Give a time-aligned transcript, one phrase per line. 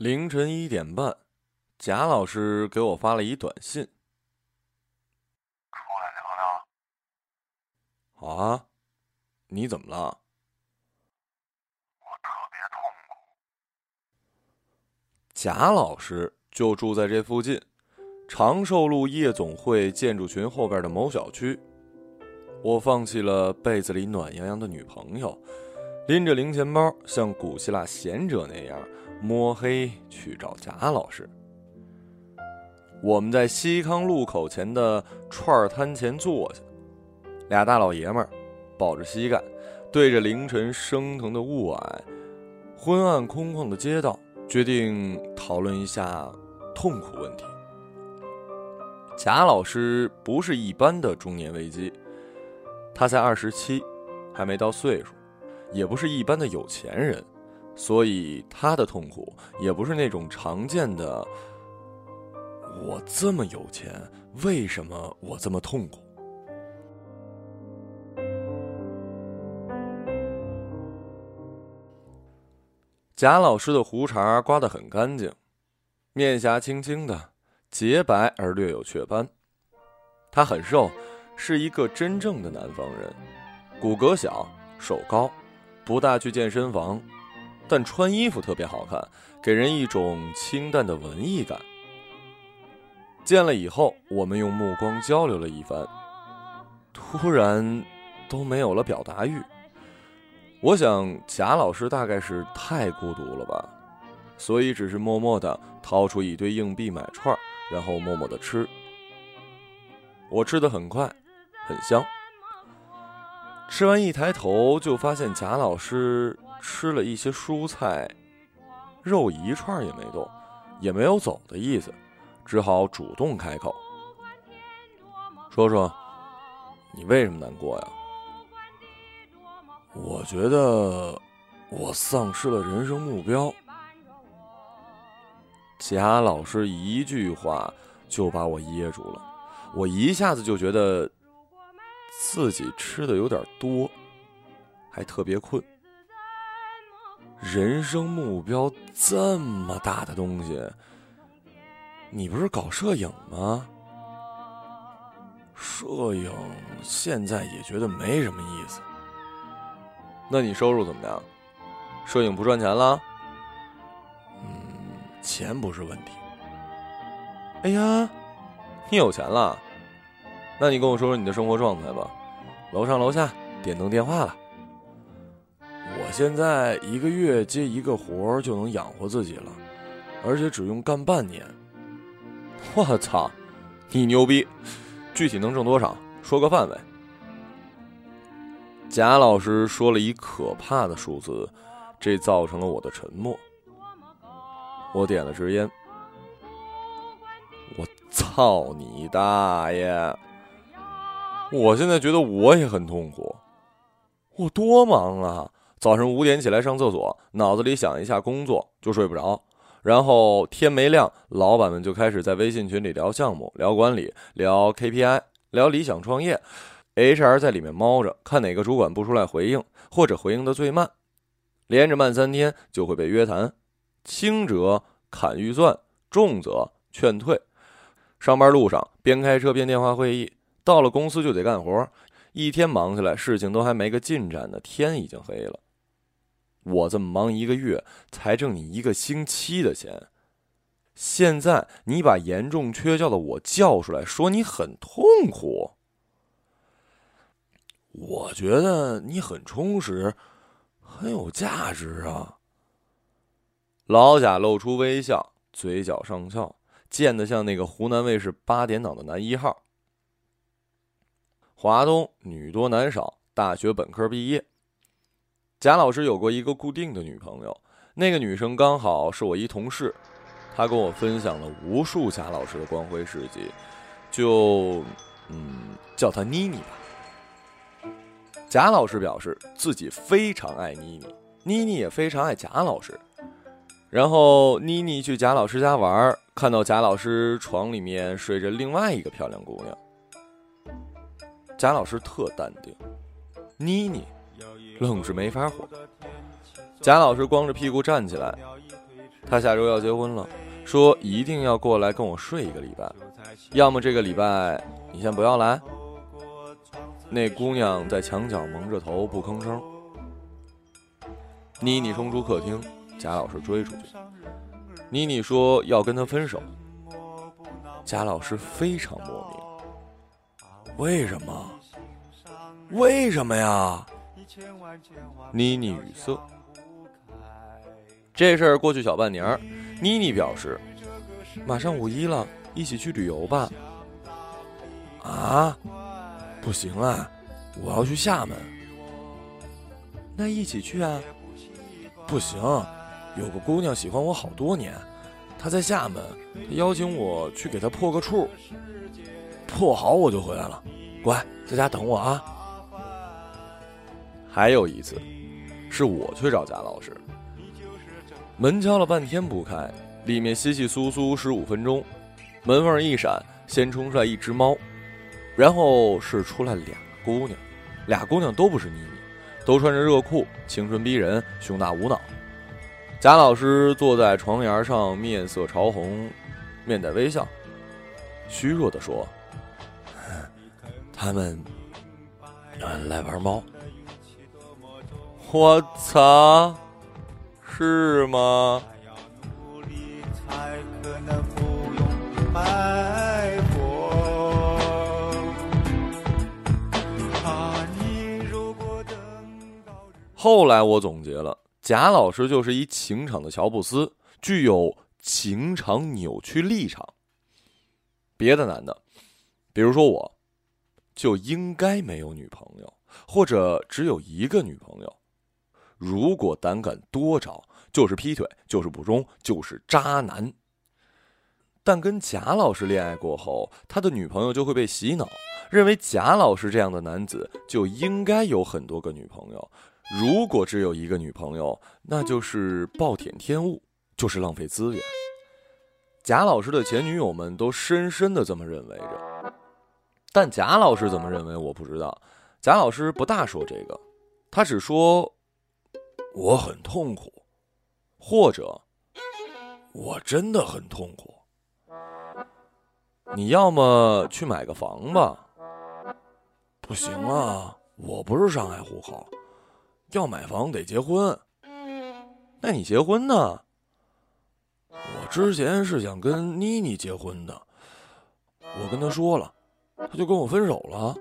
[0.00, 1.14] 凌晨一点半，
[1.78, 3.84] 贾老师给我发了一短信。
[3.84, 6.66] 出来聊聊。
[8.14, 8.64] 好啊，
[9.48, 10.20] 你怎么了？
[11.98, 13.16] 我特别痛苦。
[15.34, 17.60] 贾老师就住在这附近，
[18.26, 21.60] 长寿路夜总会建筑群后边的某小区。
[22.62, 25.38] 我放弃了被子里暖洋洋的女朋友，
[26.08, 28.80] 拎着零钱包，像古希腊贤者那样。
[29.20, 31.28] 摸黑去找贾老师。
[33.02, 36.60] 我们在西康路口前的串摊前坐下，
[37.48, 38.28] 俩大老爷们儿
[38.78, 39.42] 抱着膝盖，
[39.90, 41.80] 对着凌晨升腾的雾霭、
[42.76, 46.30] 昏暗空旷的街道，决定讨论一下
[46.74, 47.44] 痛苦问题。
[49.16, 51.92] 贾老师不是一般的中年危机，
[52.94, 53.82] 他才二十七，
[54.32, 55.14] 还没到岁数，
[55.72, 57.22] 也不是一般的有钱人。
[57.80, 61.26] 所以他的痛苦也不是那种常见的。
[62.84, 63.90] 我这么有钱，
[64.44, 65.98] 为什么我这么痛苦？
[73.16, 75.32] 贾老师的胡茬刮得很干净，
[76.12, 77.30] 面颊青青的，
[77.70, 79.26] 洁白而略有雀斑。
[80.30, 80.90] 他很瘦，
[81.34, 83.10] 是一个真正的南方人，
[83.80, 84.46] 骨骼小，
[84.78, 85.30] 手高，
[85.82, 87.00] 不大去健身房。
[87.70, 89.00] 但穿衣服特别好看，
[89.40, 91.56] 给人一种清淡的文艺感。
[93.24, 95.86] 见了以后，我们用目光交流了一番，
[96.92, 97.84] 突然
[98.28, 99.40] 都没有了表达欲。
[100.60, 103.64] 我想贾老师大概是太孤独了吧，
[104.36, 107.38] 所以只是默默的掏出一堆硬币买串，
[107.70, 108.68] 然后默默的吃。
[110.28, 111.08] 我吃的很快，
[111.68, 112.04] 很香。
[113.68, 116.36] 吃完一抬头就发现贾老师。
[116.60, 118.08] 吃了一些蔬菜，
[119.02, 120.28] 肉一串也没动，
[120.80, 121.92] 也没有走的意思，
[122.44, 123.74] 只好主动开口
[125.50, 125.92] ：“说说，
[126.92, 127.88] 你为什么难过呀？”
[129.92, 131.20] 我觉得
[131.68, 133.52] 我丧失了人生目标。
[135.78, 137.72] 贾老师一句话
[138.08, 139.22] 就把我噎住了，
[139.74, 141.10] 我一下子就觉得
[142.20, 143.90] 自己吃的有点多，
[144.90, 145.62] 还特别困。
[147.40, 150.62] 人生目标这么大的东西，
[152.10, 153.66] 你不是搞摄影吗？
[155.54, 156.30] 摄影
[156.82, 158.80] 现在也觉得没什么意思。
[160.30, 161.22] 那你收入怎么样？
[162.06, 163.00] 摄影不赚钱了？
[164.42, 164.50] 嗯，
[165.22, 166.12] 钱不是问题。
[167.62, 168.08] 哎呀，
[168.90, 169.58] 你有钱了？
[170.58, 172.10] 那你跟我说说你的生活状态吧。
[172.72, 173.30] 楼上楼下，
[173.62, 174.36] 电灯电话了。
[176.10, 179.52] 我现在一个月接一个活就能养活自己了，
[180.26, 181.46] 而且只用干半年。
[182.74, 183.30] 我操，
[183.90, 184.44] 你牛逼！
[185.14, 185.96] 具体能挣多少？
[186.20, 186.76] 说个范围。
[188.88, 191.48] 贾老师说了一可怕的数字，
[192.00, 193.38] 这造成了我的沉默。
[194.92, 195.70] 我点了支烟。
[197.76, 200.18] 我操你大爷！
[201.52, 203.36] 我现在觉得我也很痛苦。
[204.34, 205.48] 我多忙啊！
[205.80, 209.42] 早上五点起来上厕所，脑子里想一下工作就睡不着，
[209.82, 216.38] 然后天没亮，老板们就开始在微信群里聊项目、聊管理、聊 KPI、聊理想创业
[216.96, 220.90] ，HR 在里面猫着，看哪个主管不出来回应，或者回应的最慢，
[221.66, 223.54] 连着慢三天就会被约谈，
[224.04, 225.78] 轻则砍预算，
[226.10, 227.40] 重则劝退。
[228.18, 230.30] 上班路上边开车边电话会议，
[230.62, 231.88] 到了公司就得干活，
[232.32, 235.58] 一天忙下来，事情都还没个进展呢，天已经黑了。
[236.62, 240.08] 我这么忙一个月，才挣你一个星期的钱。
[240.94, 245.72] 现在你把严重缺觉的我叫出来，说你很痛苦。
[247.92, 250.14] 我觉得你很充实，
[250.78, 252.38] 很有价值啊。
[253.86, 256.54] 老贾露出微笑，嘴角上翘，
[256.88, 259.64] 贱得像那个湖南卫视八点档的男一号。
[261.54, 264.44] 华东女多男少，大学本科毕业。
[265.60, 267.54] 贾老师有过一个固定的女朋友，
[267.92, 269.94] 那个女生刚好是我一同事，
[270.56, 273.50] 她跟我分享了无数贾老师的光辉事迹，
[274.10, 274.82] 就，
[275.28, 277.84] 嗯，叫她妮妮吧。
[278.48, 281.14] 贾老师表示自己非常爱妮妮，
[281.44, 282.98] 妮妮也非常爱贾老师。
[283.90, 289.76] 然后妮妮去贾老师家玩，看到贾老师床里面睡着另外一个漂亮姑娘，
[291.58, 292.74] 贾老师特淡定，
[293.58, 294.06] 妮妮。
[294.80, 295.66] 愣是没法活。
[296.80, 298.36] 贾老师光着屁股站起来，
[299.26, 300.28] 他下周要结婚了，
[300.64, 302.90] 说一定要过来跟我睡一个礼拜，
[303.52, 305.60] 要么这个礼拜你先不要来。
[307.10, 309.60] 那姑娘在墙角蒙着头不吭声。
[311.60, 312.58] 妮妮冲出客厅，
[312.98, 313.98] 贾老师追出去。
[314.88, 316.42] 妮妮说要跟他分手。
[317.84, 321.50] 贾老师非常莫名，为什么？
[322.70, 323.84] 为什么呀？
[325.32, 326.18] 妮妮语塞。
[328.14, 329.38] 这事儿过去小半年，
[329.80, 330.60] 妮妮表示，
[331.46, 333.50] 马上五一了，一起去旅游吧。
[335.02, 335.56] 啊？
[336.40, 337.10] 不行啊，
[337.62, 338.36] 我要去厦门。
[340.16, 341.00] 那一起去啊？
[342.06, 342.38] 不行，
[343.16, 344.74] 有个姑娘喜欢我好多年，
[345.38, 346.02] 她在厦门，
[346.34, 348.28] 她邀请我去给她破个处。
[349.46, 350.62] 破好我就回来了，
[351.02, 352.22] 乖，在家等我啊。
[354.30, 354.96] 还有一次，
[355.68, 356.96] 是我去找贾老师，
[358.36, 359.68] 门敲了半天不开，
[360.04, 361.84] 里面稀稀疏疏十五分钟，
[362.44, 364.56] 门缝一闪，先冲出来一只猫。
[365.36, 367.38] 然后是出来俩姑娘，
[367.86, 368.86] 俩姑娘都不是妮妮，
[369.44, 372.00] 都穿着热裤，青春逼人，胸大无脑。
[373.00, 376.10] 贾老师坐在床沿上，面色潮红，
[376.66, 377.26] 面带微笑，
[378.28, 379.08] 虚弱的说
[380.92, 381.42] ：“他们
[382.86, 383.42] 来玩猫。”
[385.32, 386.52] 我操，
[387.40, 388.60] 是吗？
[400.16, 403.90] 后来我总结了，贾老师就是一情场的乔布斯，
[404.20, 406.84] 具有情场扭曲立场。
[408.16, 408.76] 别的男的，
[409.52, 410.18] 比如说我，
[410.96, 412.70] 就应该没有女朋友，
[413.06, 414.96] 或者只有一个女朋友。
[415.80, 417.42] 如果胆敢多找，
[417.72, 420.30] 就是劈腿，就是不忠，就是渣男。
[421.64, 425.08] 但跟贾老师恋爱过后，他的女朋友就会被洗脑，
[425.50, 429.50] 认为贾老师这样的男子就应该有很多个女朋友。
[429.98, 433.62] 如果只有一个女朋友，那就是暴殄天物，
[433.96, 434.82] 就是浪费资源。
[436.02, 439.34] 贾老师的前女友们都深深的这么认为着，
[440.12, 442.02] 但贾老师怎么认为我不知道。
[442.40, 443.78] 贾老师不大说这个，
[444.30, 445.12] 他只说
[446.14, 447.12] 我很痛苦，
[447.98, 448.60] 或者
[449.72, 451.14] 我真的很痛苦。
[453.14, 455.26] 你要么去买个房吧，
[456.60, 459.06] 不行啊，我不是上海户口。
[459.92, 461.18] 要买房得结婚，
[462.40, 463.40] 那你结婚呢？
[464.68, 467.42] 我之前是想跟妮妮结婚的，
[468.40, 469.34] 我跟她说了，
[469.76, 470.94] 她就跟我分手了。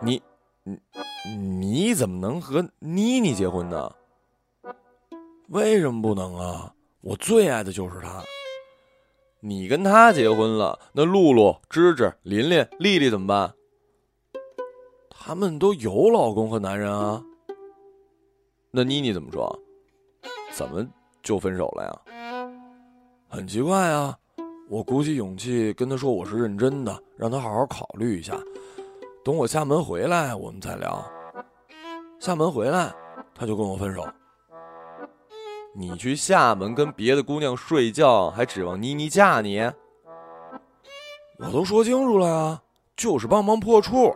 [0.00, 0.22] 你，
[0.66, 0.80] 你，
[1.36, 3.92] 你怎么能和妮妮结婚呢？
[5.48, 6.74] 为什么不能啊？
[7.02, 8.20] 我最爱的就是她。
[9.38, 13.54] 你跟她结婚了，那露露、芝芝、琳琳、丽丽怎么办？
[15.08, 17.22] 他们都有老公和男人啊，
[18.72, 19.56] 那妮妮怎么说？
[20.52, 20.84] 怎么
[21.22, 22.50] 就分手了呀？
[23.28, 24.18] 很奇怪啊！
[24.68, 28.36] 我鼓起勇气跟她说我是认真的，让她好好考虑一下。
[29.26, 31.04] 等我厦门回来，我们再聊。
[32.20, 32.94] 厦门回来，
[33.34, 34.06] 他就跟我分手。
[35.74, 39.68] 你去厦门跟别的姑娘睡觉，还指望妮妮嫁你？
[41.38, 42.62] 我都说清楚了呀，
[42.96, 44.14] 就是帮忙破处。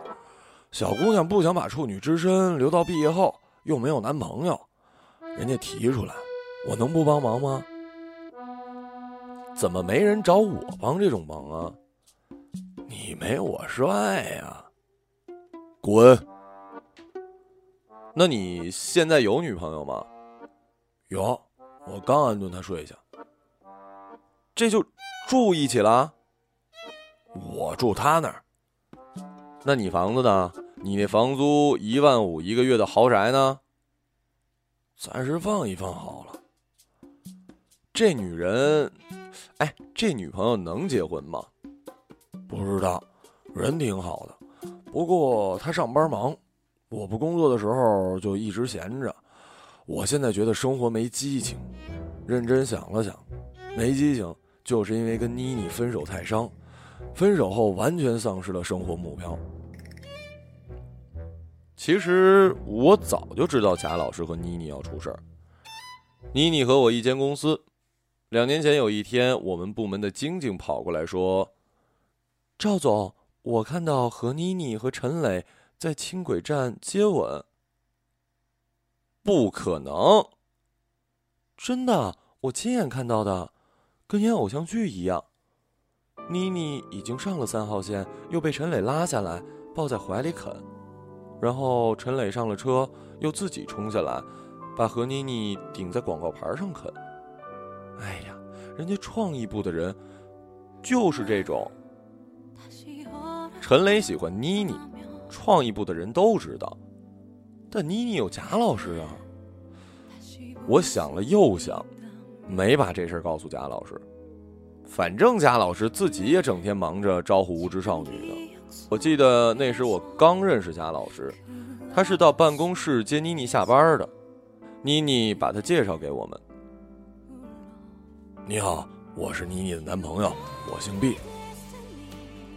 [0.71, 4.57] 小姑娘不想把处女之身留到毕业后，又没有男朋友，
[5.37, 6.13] 人家提出来，
[6.69, 7.61] 我能不帮忙吗？
[9.53, 11.73] 怎么没人找我帮这种忙啊？
[12.87, 14.63] 你没我帅呀！
[15.81, 16.27] 滚！
[18.13, 20.05] 那你现在有女朋友吗？
[21.07, 21.41] 有，
[21.87, 22.95] 我刚安顿她睡下。
[24.53, 24.85] 这就
[25.27, 26.13] 住一起了？
[27.33, 28.43] 我住他那儿。
[29.63, 30.53] 那你房子呢？
[30.75, 33.59] 你那房租一万五一个月的豪宅呢？
[34.97, 36.39] 暂时放一放好了。
[37.93, 38.91] 这女人，
[39.57, 41.43] 哎，这女朋友能结婚吗？
[42.47, 43.03] 不知道，
[43.55, 44.37] 人挺好的，
[44.91, 46.35] 不过他上班忙，
[46.89, 49.15] 我不工作的时候就一直闲着。
[49.85, 51.57] 我现在觉得生活没激情，
[52.27, 53.17] 认真想了想，
[53.77, 56.49] 没激情就是因为跟妮妮分手太伤。
[57.15, 59.37] 分手后完全丧失了生活目标。
[61.75, 65.19] 其实我早就知道贾老师和妮妮要出事儿。
[66.31, 67.59] 妮妮和我一间公司，
[68.29, 71.49] 两年前有一天，我们部门的晶晶跑过来说
[72.59, 75.45] ：“赵总，我看到何妮妮和陈磊
[75.77, 77.43] 在轻轨站接吻。”
[79.23, 80.27] 不可能！
[81.55, 83.51] 真的，我亲眼看到的，
[84.07, 85.23] 跟演偶像剧一样。
[86.29, 89.43] 妮妮已经上了三号线，又被陈磊拉下来，
[89.75, 90.51] 抱在怀里啃。
[91.39, 94.21] 然后陈磊上了车，又自己冲下来，
[94.75, 96.91] 把何妮妮顶在广告牌上啃。
[97.99, 98.35] 哎呀，
[98.75, 99.95] 人家创意部的人
[100.81, 101.71] 就是这种。
[103.61, 104.75] 陈雷喜欢妮妮，
[105.29, 106.75] 创意部的人都知道，
[107.69, 109.07] 但妮妮有贾老师啊。
[110.67, 111.85] 我想了又想，
[112.49, 114.01] 没把这事告诉贾老师。
[114.85, 118.35] 反正贾老师自己也整天忙着招呼无知少女呢。
[118.89, 121.33] 我记得那时我刚认识贾老师，
[121.93, 124.09] 他是到办公室接妮妮下班的，
[124.81, 126.39] 妮妮把他介绍给我们。
[128.45, 130.33] 你好，我是妮妮的男朋友，
[130.73, 131.15] 我姓毕。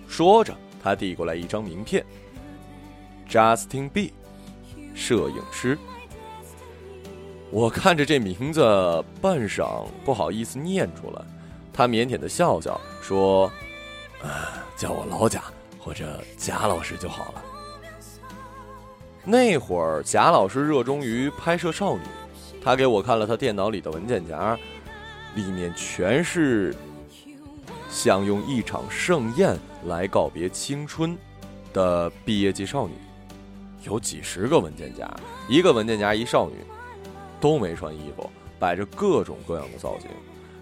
[0.08, 2.04] 说着，他递过来一张名片
[3.26, 4.12] ，Justin B，
[4.94, 5.78] 摄影师。
[7.50, 8.62] 我看着这名字，
[9.22, 11.22] 半晌不好意思念出来。
[11.72, 13.50] 他腼腆的笑笑说
[14.22, 15.44] ：“啊，叫我老贾
[15.78, 17.42] 或者贾老师就好了。”
[19.24, 22.02] 那会儿贾老师热衷于拍摄少女，
[22.62, 24.58] 他给我看了他电脑里的文件夹，
[25.34, 26.76] 里面全是
[27.94, 31.16] 想用一场盛宴来告别青春
[31.72, 32.94] 的毕业季少女，
[33.84, 35.08] 有几十个文件夹，
[35.48, 36.56] 一个文件夹一少女，
[37.40, 40.10] 都没穿衣服，摆着各种各样的造型。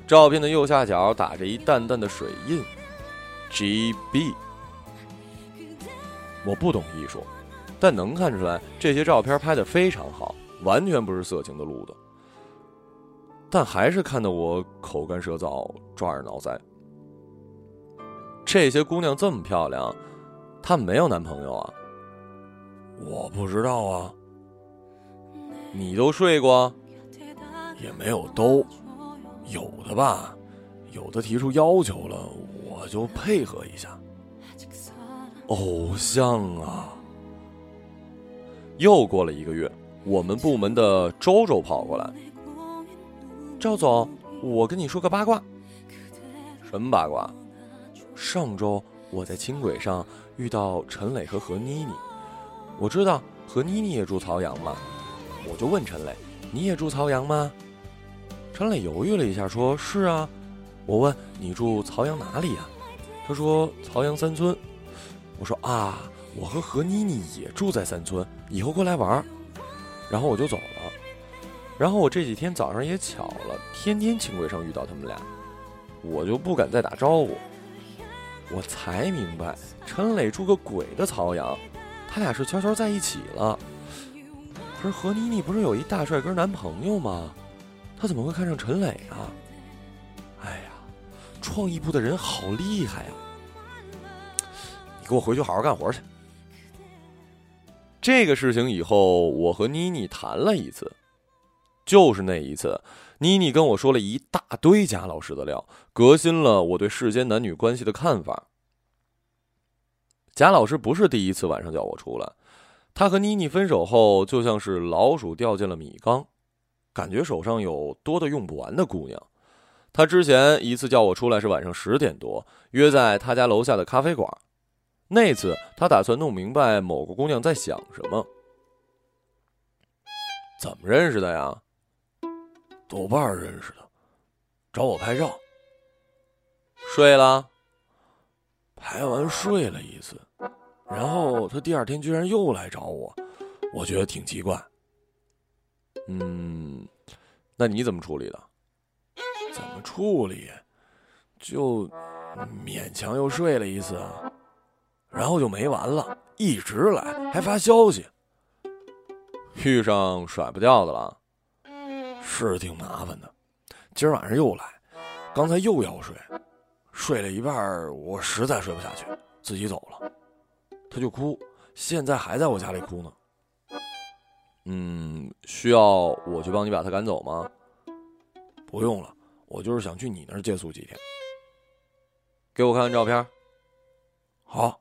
[0.06, 2.62] 照片的右下角打着一淡淡的水印
[3.50, 4.34] ，GB。
[6.44, 7.24] 我不懂艺术，
[7.80, 10.34] 但能看出来这些照片拍的非常好，
[10.64, 11.94] 完全不是色情的路子。
[13.48, 16.58] 但还是看得我口干舌燥，抓耳挠腮。
[18.44, 19.94] 这些姑娘这么漂亮，
[20.62, 21.72] 她们没有男朋友啊？
[23.04, 24.12] 我不知道啊。
[25.72, 26.72] 你都睡过？
[27.80, 28.64] 也没有都。
[29.48, 30.36] 有的吧，
[30.92, 32.28] 有的提出要求了，
[32.68, 33.98] 我就配合一下。
[35.48, 36.94] 偶像啊！
[38.78, 39.70] 又过了一个月，
[40.04, 42.10] 我们部门的周周跑过来，
[43.58, 44.08] 赵总，
[44.42, 45.42] 我跟你说个八卦。
[46.70, 47.30] 什么八卦？
[48.14, 51.92] 上周我在轻轨上遇到陈磊和何妮妮，
[52.78, 54.76] 我知道何妮妮也住曹阳嘛，
[55.48, 56.14] 我就问陈磊，
[56.50, 57.50] 你也住曹阳吗？
[58.54, 60.28] 陈磊犹豫了一下，说是啊。
[60.84, 62.66] 我问你住曹阳哪里呀？
[63.26, 64.56] 他说曹阳三村。
[65.38, 65.98] 我说啊，
[66.36, 69.24] 我和何妮妮也住在三村，以后过来玩。
[70.10, 70.92] 然后我就走了。
[71.78, 75.16] 然后我这几天早上也巧了，天天轻轨上遇到他们俩，
[76.02, 77.36] 我就不敢再打招呼。
[78.54, 79.56] 我才明白，
[79.86, 81.58] 陈磊住个鬼的曹阳，
[82.06, 83.58] 他俩是悄悄在一起了。
[84.80, 87.32] 可是何妮妮不是有一大帅哥男朋友吗？
[87.98, 89.30] 他怎么会看上陈磊啊？
[90.44, 90.72] 哎呀，
[91.40, 93.10] 创意部的人好厉害呀！
[95.00, 96.00] 你给我回去好好干活去。
[98.00, 100.90] 这个事情以后，我和妮妮谈了一次，
[101.84, 102.80] 就是那一次，
[103.18, 108.48] 妮妮跟我说了一大堆贾老师的料，革新了我对世间男女关系的看法。
[110.34, 112.32] 贾老师不是第一次晚上叫我出来，
[112.94, 116.26] 他和妮妮分手后，就像是老鼠掉进了米缸。
[116.94, 119.26] 感觉手上有多的用不完的姑娘，
[119.92, 124.30] 他之前一次叫我出来是晚上十点多，约在他家楼下的咖啡馆。
[125.08, 128.26] 那次他打算弄明白某个姑娘在想什么。
[130.60, 131.62] 怎么认识的呀？
[132.92, 133.78] 豆瓣认识的，
[134.70, 135.34] 找我拍照。
[136.94, 137.48] 睡了，
[138.76, 140.20] 拍完睡了一次，
[140.86, 143.10] 然后他第二天居然又来找我，
[143.72, 144.62] 我觉得挺奇怪。
[146.06, 146.86] 嗯，
[147.56, 148.38] 那你怎么处理的？
[149.54, 150.50] 怎么处理？
[151.38, 151.88] 就
[152.62, 153.98] 勉强又睡了一次，
[155.08, 158.06] 然后就没完了，一直来，还发消息。
[159.64, 161.18] 遇上甩不掉的了，
[162.22, 163.30] 是挺麻烦的。
[163.94, 164.64] 今儿晚上又来，
[165.34, 166.16] 刚才又要睡，
[166.92, 167.54] 睡了一半，
[167.94, 169.04] 我实在睡不下去，
[169.42, 170.10] 自己走了。
[170.90, 171.38] 他就哭，
[171.74, 173.12] 现在还在我家里哭呢。
[174.64, 175.84] 嗯，需要
[176.26, 177.50] 我去帮你把他赶走吗？
[178.66, 179.14] 不用了，
[179.46, 180.98] 我就是想去你那儿借宿几天。
[182.54, 183.26] 给我看看照片。
[184.44, 184.80] 好。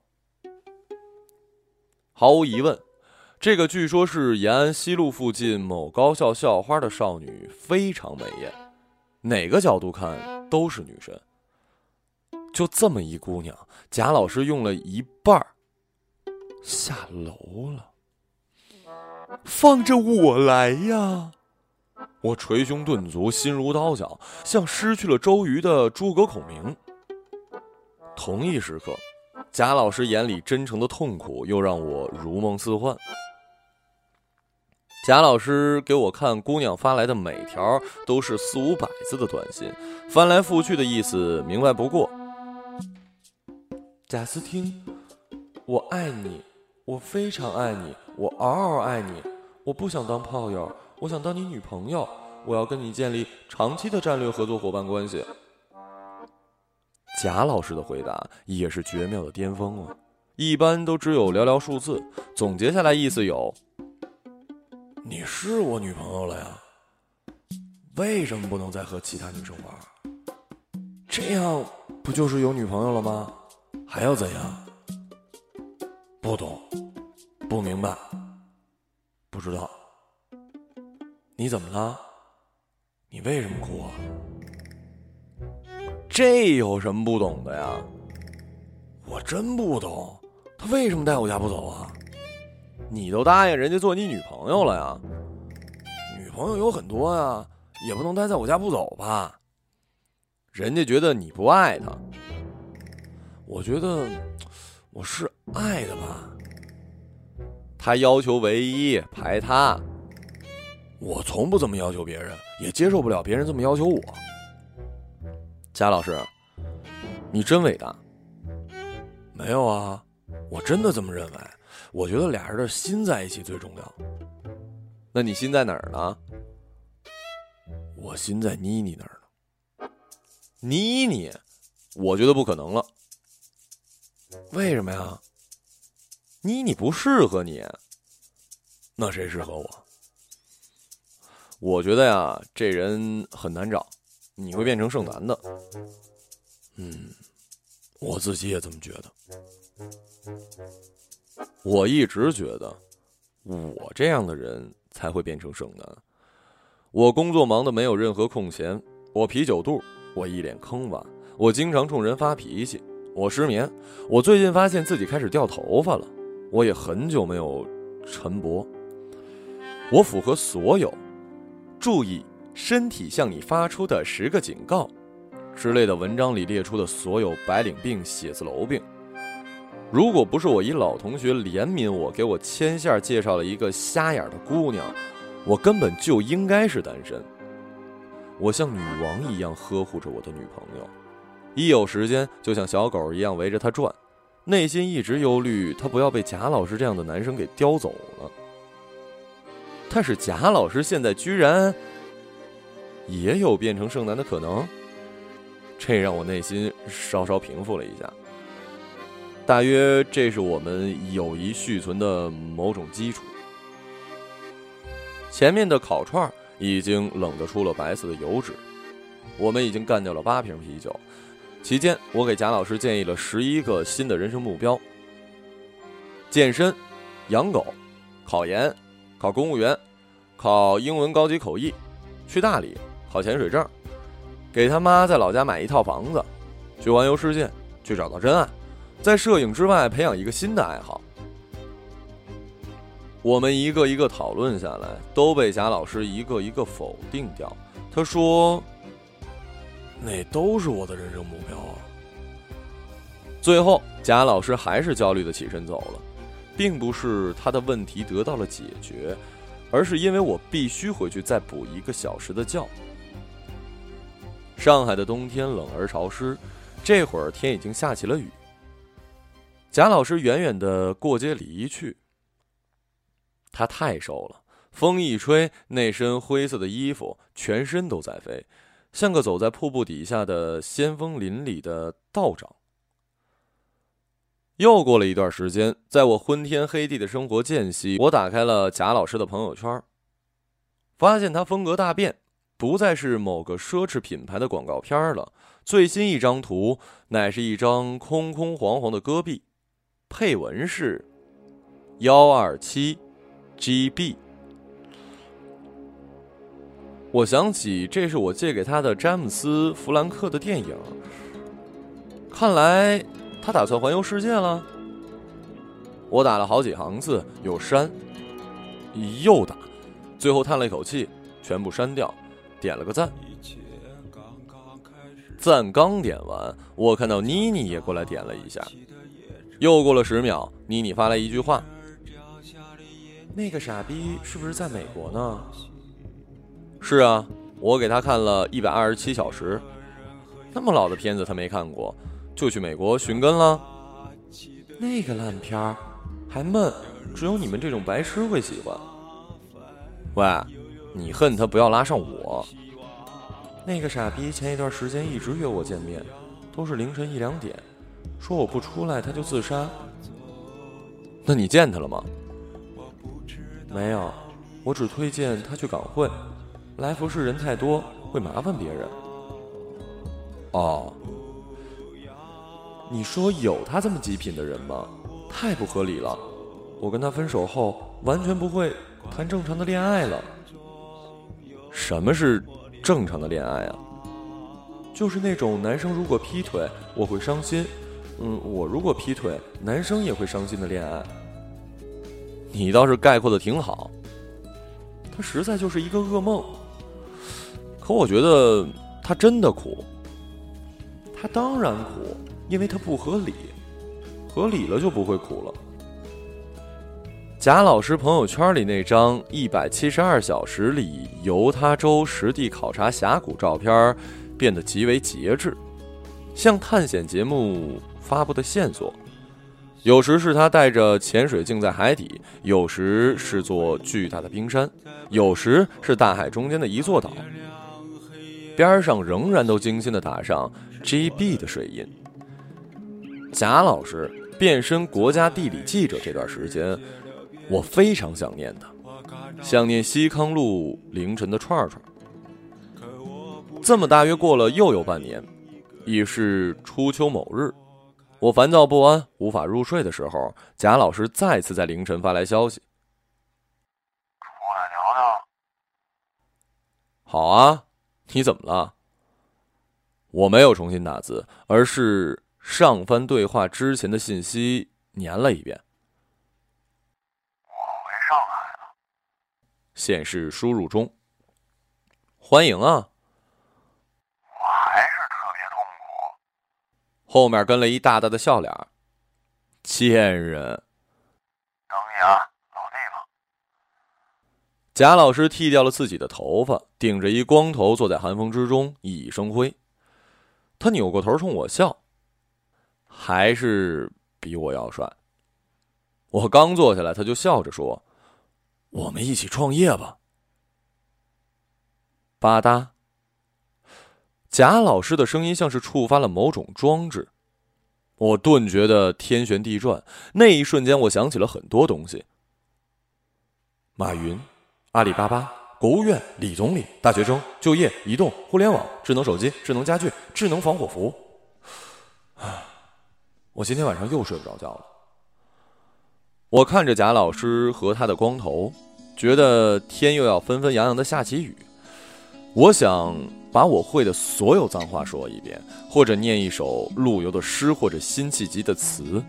[2.13, 2.79] 毫无疑问，
[3.41, 8.53] 这个据说是延安西路附近某高校校花的少女非常美艳，
[9.21, 11.19] 哪个角度看都是女神。
[12.53, 13.57] 就这么一姑娘，
[13.89, 15.47] 贾老师用了一半儿
[16.61, 17.89] 下楼了。
[19.43, 21.31] 放着我来呀！
[22.21, 26.75] 我捶胸顿足，心如刀绞，像失去了周瑜的诸葛孔明。
[28.15, 28.95] 同一时刻，
[29.51, 32.95] 贾老师眼里真诚的痛苦又让我如梦似幻。
[35.03, 39.73] 贾老师给我看姑娘发来的每条都是四五百字的短信，
[40.07, 42.07] 翻来覆去的意思明白不过。
[44.07, 44.71] 贾斯汀，
[45.65, 46.43] 我爱你，
[46.85, 49.23] 我非常爱你，我嗷嗷爱你，
[49.63, 52.07] 我不想当炮友，我想当你女朋友，
[52.45, 55.25] 我要跟你建立长期的战略合作伙伴关系。
[57.23, 59.95] 贾老师的回答也是绝妙的巅峰啊，
[60.35, 61.99] 一般都只有寥寥数字，
[62.35, 63.51] 总结下来意思有。
[65.03, 66.61] 你是我女朋友了呀？
[67.95, 69.75] 为什么不能再和其他女生玩？
[71.07, 71.65] 这样
[72.03, 73.33] 不就是有女朋友了吗？
[73.87, 74.65] 还要怎样？
[76.21, 76.61] 不懂，
[77.49, 77.97] 不明白，
[79.29, 79.69] 不知道。
[81.35, 81.99] 你怎么了？
[83.09, 83.89] 你为什么哭啊？
[86.07, 87.81] 这有什么不懂的呀？
[89.05, 90.15] 我真不懂，
[90.57, 91.91] 他为什么带我家不走啊？
[92.93, 94.99] 你都答应人家做你女朋友了呀？
[96.19, 97.47] 女朋友有很多呀，
[97.87, 99.39] 也不能待在我家不走吧？
[100.51, 101.97] 人家觉得你不爱他，
[103.45, 104.05] 我觉得
[104.89, 106.29] 我是爱的吧。
[107.77, 109.79] 他要求唯一排他，
[110.99, 114.01] 我从不这么要求别人，也接受不了别人这么要求我。
[115.73, 116.19] 贾老师，
[117.31, 117.95] 你真伟大。
[119.33, 120.03] 没有啊，
[120.49, 121.37] 我真的这么认为。
[121.91, 123.95] 我觉得俩人的心在一起最重要。
[125.11, 126.17] 那你心在哪儿呢？
[127.95, 129.21] 我心在妮妮那儿
[129.77, 129.89] 呢。
[130.59, 131.31] 妮妮，
[131.95, 132.85] 我觉得不可能了。
[134.53, 135.21] 为什么呀？
[136.41, 137.63] 妮妮不适合你。
[138.95, 139.85] 那谁适合我？
[141.59, 143.87] 我觉得呀，这人很难找，
[144.35, 145.39] 你会变成剩男的。
[146.75, 147.13] 嗯，
[147.99, 149.11] 我自己也这么觉得。
[151.63, 152.75] 我一直觉得，
[153.43, 155.87] 我这样的人才会变成剩男。
[156.91, 158.81] 我工作忙得没有任何空闲，
[159.13, 159.81] 我啤酒肚，
[160.13, 161.03] 我一脸坑洼，
[161.37, 162.81] 我经常冲人发脾气，
[163.15, 163.71] 我失眠，
[164.09, 166.05] 我最近发现自己开始掉头发了，
[166.51, 167.65] 我也很久没有
[168.05, 168.65] 晨勃。
[169.91, 170.93] 我符合所有
[171.79, 174.89] “注意身体向你发出的十个警告”
[175.55, 178.81] 之类的文章里列出的所有白领病、写字楼病。
[179.91, 184.85] 如果不是我一老同学怜悯我，给我牵线介绍了一个瞎眼的姑娘，
[185.43, 187.21] 我根本就应该是单身。
[188.39, 190.89] 我像女王一样呵护着我的女朋友，
[191.55, 193.93] 一有时间就像小狗一样围着她转，
[194.45, 198.31] 内心一直忧虑她不要被贾老师这样的男生给叼走了。
[199.89, 201.75] 但是贾老师现在居然
[203.07, 204.65] 也有变成剩男的可能，
[205.77, 208.09] 这让我内心稍稍平复了一下。
[209.51, 213.21] 大约这是我们友谊续存的某种基础。
[215.29, 218.53] 前面的烤串已经冷得出了白色的油脂，
[219.37, 220.97] 我们已经干掉了八瓶啤酒。
[221.61, 224.79] 期间，我给贾老师建议了十一个新的人生目标：
[226.29, 226.73] 健身、
[227.27, 227.73] 养狗、
[228.25, 228.73] 考研、
[229.17, 229.77] 考公务员、
[230.37, 231.73] 考英文高级口译、
[232.25, 232.77] 去大理、
[233.11, 233.67] 考潜水证、
[234.53, 236.23] 给他妈在老家买一套房子、
[236.79, 237.51] 去环游世界、
[237.83, 238.47] 去找到真爱。
[239.01, 241.01] 在摄影之外培养一个新的爱好，
[243.23, 247.51] 我们一个一个讨论下来，都被贾老师一个一个否定掉。
[247.91, 248.61] 他说
[249.99, 251.73] ：“那都是我的人生目标啊。”
[253.41, 255.99] 最后，贾老师还是焦虑的起身走了，
[256.55, 259.17] 并不是他的问题得到了解决，
[259.71, 262.63] 而是因为我必须回去再补一个小时的觉。
[264.57, 266.37] 上海的冬天冷而潮湿，
[266.83, 268.27] 这会儿天已经下起了雨。
[269.71, 271.97] 贾老师远远的过街离去。
[273.53, 278.45] 他太瘦了，风一吹，那身灰色的衣服全身都在飞，
[278.91, 282.53] 像个走在瀑布底下的仙风林里的道长。
[284.57, 289.81] 又过了一段时间，在我昏天黑地的生活间隙，我打开了贾老师的朋友圈，
[290.97, 292.19] 发现他风格大变，
[292.57, 295.31] 不再是某个奢侈品牌的广告片了。
[295.63, 296.79] 最新一张图
[297.09, 299.43] 乃是一张空空黄黄的戈壁。
[300.11, 301.03] 配文是
[301.99, 302.99] 幺二七
[303.57, 304.17] GB。
[307.13, 310.75] 我想起这是我借给他的詹姆斯·弗兰克的电影。
[312.29, 313.03] 看来
[313.41, 314.61] 他打算环游世界了。
[316.09, 317.89] 我打了好几行字，又删，
[319.23, 319.55] 又打，
[320.19, 321.07] 最后叹了一口气，
[321.41, 322.13] 全部删掉，
[322.59, 323.09] 点了个赞。
[325.37, 328.61] 赞刚点完，我看到妮妮也过来点了一下。
[329.61, 331.63] 又过了十秒，妮妮发来一句话
[333.35, 335.39] ：“那个傻逼是不是在美国呢
[336.81, 337.23] ？”“是啊，
[337.59, 339.61] 我给他看了一百二十七小时，
[340.51, 341.95] 那么老的片子他没看过，
[342.33, 343.61] 就去美国寻根了。
[344.81, 345.77] ”“那个烂片儿，
[346.27, 346.73] 还闷，
[347.13, 348.75] 只有你们这种白痴会喜欢。
[350.17, 350.25] ”“喂，
[350.91, 352.43] 你恨他不要拉上我。”
[353.63, 356.03] 那个傻逼前一段时间一直约我见面，
[356.51, 357.55] 都是凌晨一两点，
[358.21, 359.67] 说我不出来他就自杀。
[361.25, 362.03] 那你见他了吗？
[363.67, 364.11] 没有，
[364.63, 366.07] 我只推荐他去港汇，
[366.77, 368.87] 来福士人太多会麻烦别人。
[370.51, 370.93] 哦，
[372.91, 374.87] 你说有他这么极品的人吗？
[375.29, 376.17] 太不合理了。
[376.79, 378.71] 我跟他分手后，完全不会
[379.09, 380.23] 谈正常的恋爱了。
[381.71, 382.43] 什么是？
[382.83, 383.75] 正常的恋爱啊，
[384.91, 387.63] 就是那种男生如果劈腿我会伤心，
[388.23, 391.03] 嗯，我如果劈腿男生也会伤心的恋爱。
[392.51, 393.89] 你倒是概括的挺好，
[395.15, 396.43] 他实在就是一个噩梦。
[397.79, 398.67] 可我觉得
[399.01, 399.83] 他真的苦，
[401.19, 402.15] 他当然苦，
[402.47, 403.33] 因为他不合理，
[404.29, 405.53] 合理了就不会苦了。
[407.39, 413.95] 贾老师朋友圈里那张一百七十二小时里犹他州实地考察峡谷照片，
[414.37, 415.57] 变得极为节制，
[416.35, 417.81] 像探险节目
[418.11, 418.93] 发布的线索。
[419.83, 424.69] 有时是他带着潜水镜在海底，有时是座巨大的冰山，
[425.09, 427.13] 有时是大海中间的一座岛，
[428.57, 430.51] 边上仍然都精心的打上
[430.83, 431.87] GB 的水印。
[433.31, 436.77] 贾老师变身国家地理记者这段时间。
[437.49, 438.71] 我非常想念他，
[439.41, 441.81] 想念西康路凌晨的串串。
[443.61, 445.21] 这么大约过了又有半年，
[445.85, 447.51] 已是初秋某日，
[448.21, 452.61] 我烦躁不安、无法入睡的时候，贾老师再次在凌晨发来消息
[454.21, 455.27] ：“出来聊聊。”
[457.01, 457.65] 好啊，
[458.09, 458.75] 你怎么了？
[460.11, 465.59] 我没有重新打字，而是上翻对话之前的信息，粘了一遍。
[467.47, 468.75] 我回上海了
[469.73, 470.93] 显示输入中。
[472.19, 472.87] 欢迎啊！
[474.27, 477.00] 我还是特别痛苦。
[477.13, 478.49] 后面跟了一大大的笑脸。
[479.63, 480.41] 贱人！
[481.67, 482.15] 等你啊，
[482.55, 483.03] 老地方。
[484.73, 489.53] 贾老师剃掉了自己的头发，顶着一光头坐在寒风之中，熠熠生辉。
[490.57, 491.81] 他扭过头冲我笑，
[492.87, 494.89] 还是比我要帅。
[496.11, 497.83] 我刚坐下来，他就笑着说。
[498.69, 499.97] 我们一起创业吧！
[502.19, 502.69] 吧嗒，
[504.31, 507.09] 贾老师的声音像是触发了某种装置，
[507.97, 509.83] 我顿觉得天旋地转。
[510.13, 512.05] 那一瞬间，我想起了很多东西：
[513.75, 514.17] 马云、
[514.71, 520.95] 阿里巴巴、国务院、李总理、大学生、就业、移动、互联网、智能手机、智能家具、智能防火服。
[522.15, 522.47] 啊！
[523.33, 524.65] 我今天晚上又睡不着觉了。
[526.29, 528.53] 我看着贾老师和他的光头，
[528.95, 531.35] 觉得天又要纷纷扬扬的下起雨。
[532.33, 532.95] 我想
[533.31, 539.01] 把我会的所有脏话说一遍，或者念一首陆游的诗，或者辛弃疾的词。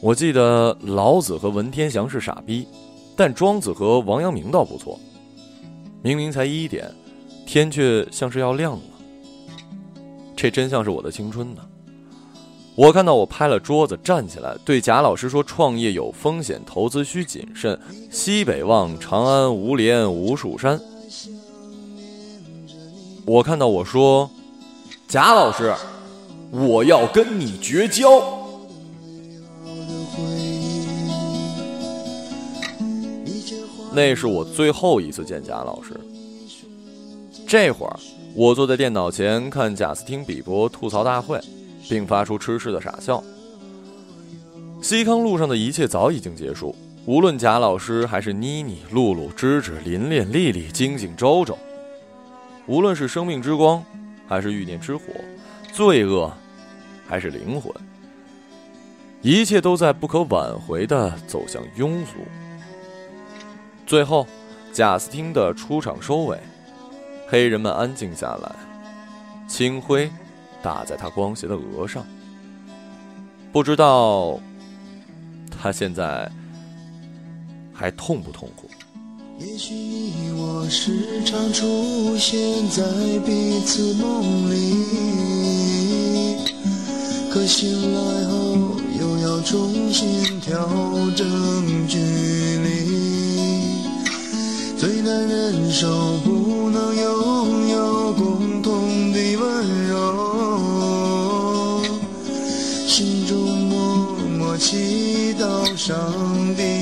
[0.00, 2.68] 我记得老子和文天祥是傻逼，
[3.16, 4.98] 但庄子和王阳明倒不错。
[6.02, 6.88] 明明才一点，
[7.46, 8.82] 天却像是要亮了。
[10.36, 11.62] 这真像是我的青春呢。
[12.76, 17.76] 我看到我拍了桌子，站起来对贾老师说：“创业有风险，投资需谨慎。
[18.10, 20.78] 西北望，长安无连无数山。”
[23.26, 24.30] 我看到我说
[25.06, 25.74] ：“贾老师，
[26.50, 28.22] 我要跟你绝交。”
[33.92, 35.98] 那是我最后一次见贾老师。
[37.48, 37.96] 这会儿，
[38.34, 41.40] 我坐在电脑前看贾斯汀比伯吐槽大会。
[41.88, 43.22] 并发出痴痴的傻笑。
[44.82, 46.74] 西康路上的一切早已经结束，
[47.06, 51.56] 无论贾老师还是妮妮、露露、芝芝、琳琳、丽丽、晶晶、周周，
[52.66, 53.84] 无论是生命之光，
[54.26, 55.02] 还是欲念之火，
[55.72, 56.32] 罪恶，
[57.08, 57.72] 还是灵魂，
[59.22, 62.18] 一切都在不可挽回的走向庸俗。
[63.86, 64.26] 最后，
[64.72, 66.38] 贾斯汀的出场收尾，
[67.28, 68.52] 黑人们安静下来，
[69.48, 70.10] 清辉。
[70.62, 72.04] 打在他光洁的额上，
[73.52, 74.40] 不知道
[75.48, 76.28] 他现在
[77.72, 78.68] 还痛不痛苦。
[79.38, 82.82] 也许你我时常出现在
[83.26, 84.74] 彼此梦里
[87.30, 90.66] 可醒来后又要重新调
[91.14, 93.76] 整距离。
[94.78, 101.82] 最难忍受不能拥有共同的温柔
[102.86, 103.36] 心中
[103.68, 104.06] 默
[104.38, 105.94] 默祈祷上
[106.56, 106.75] 帝。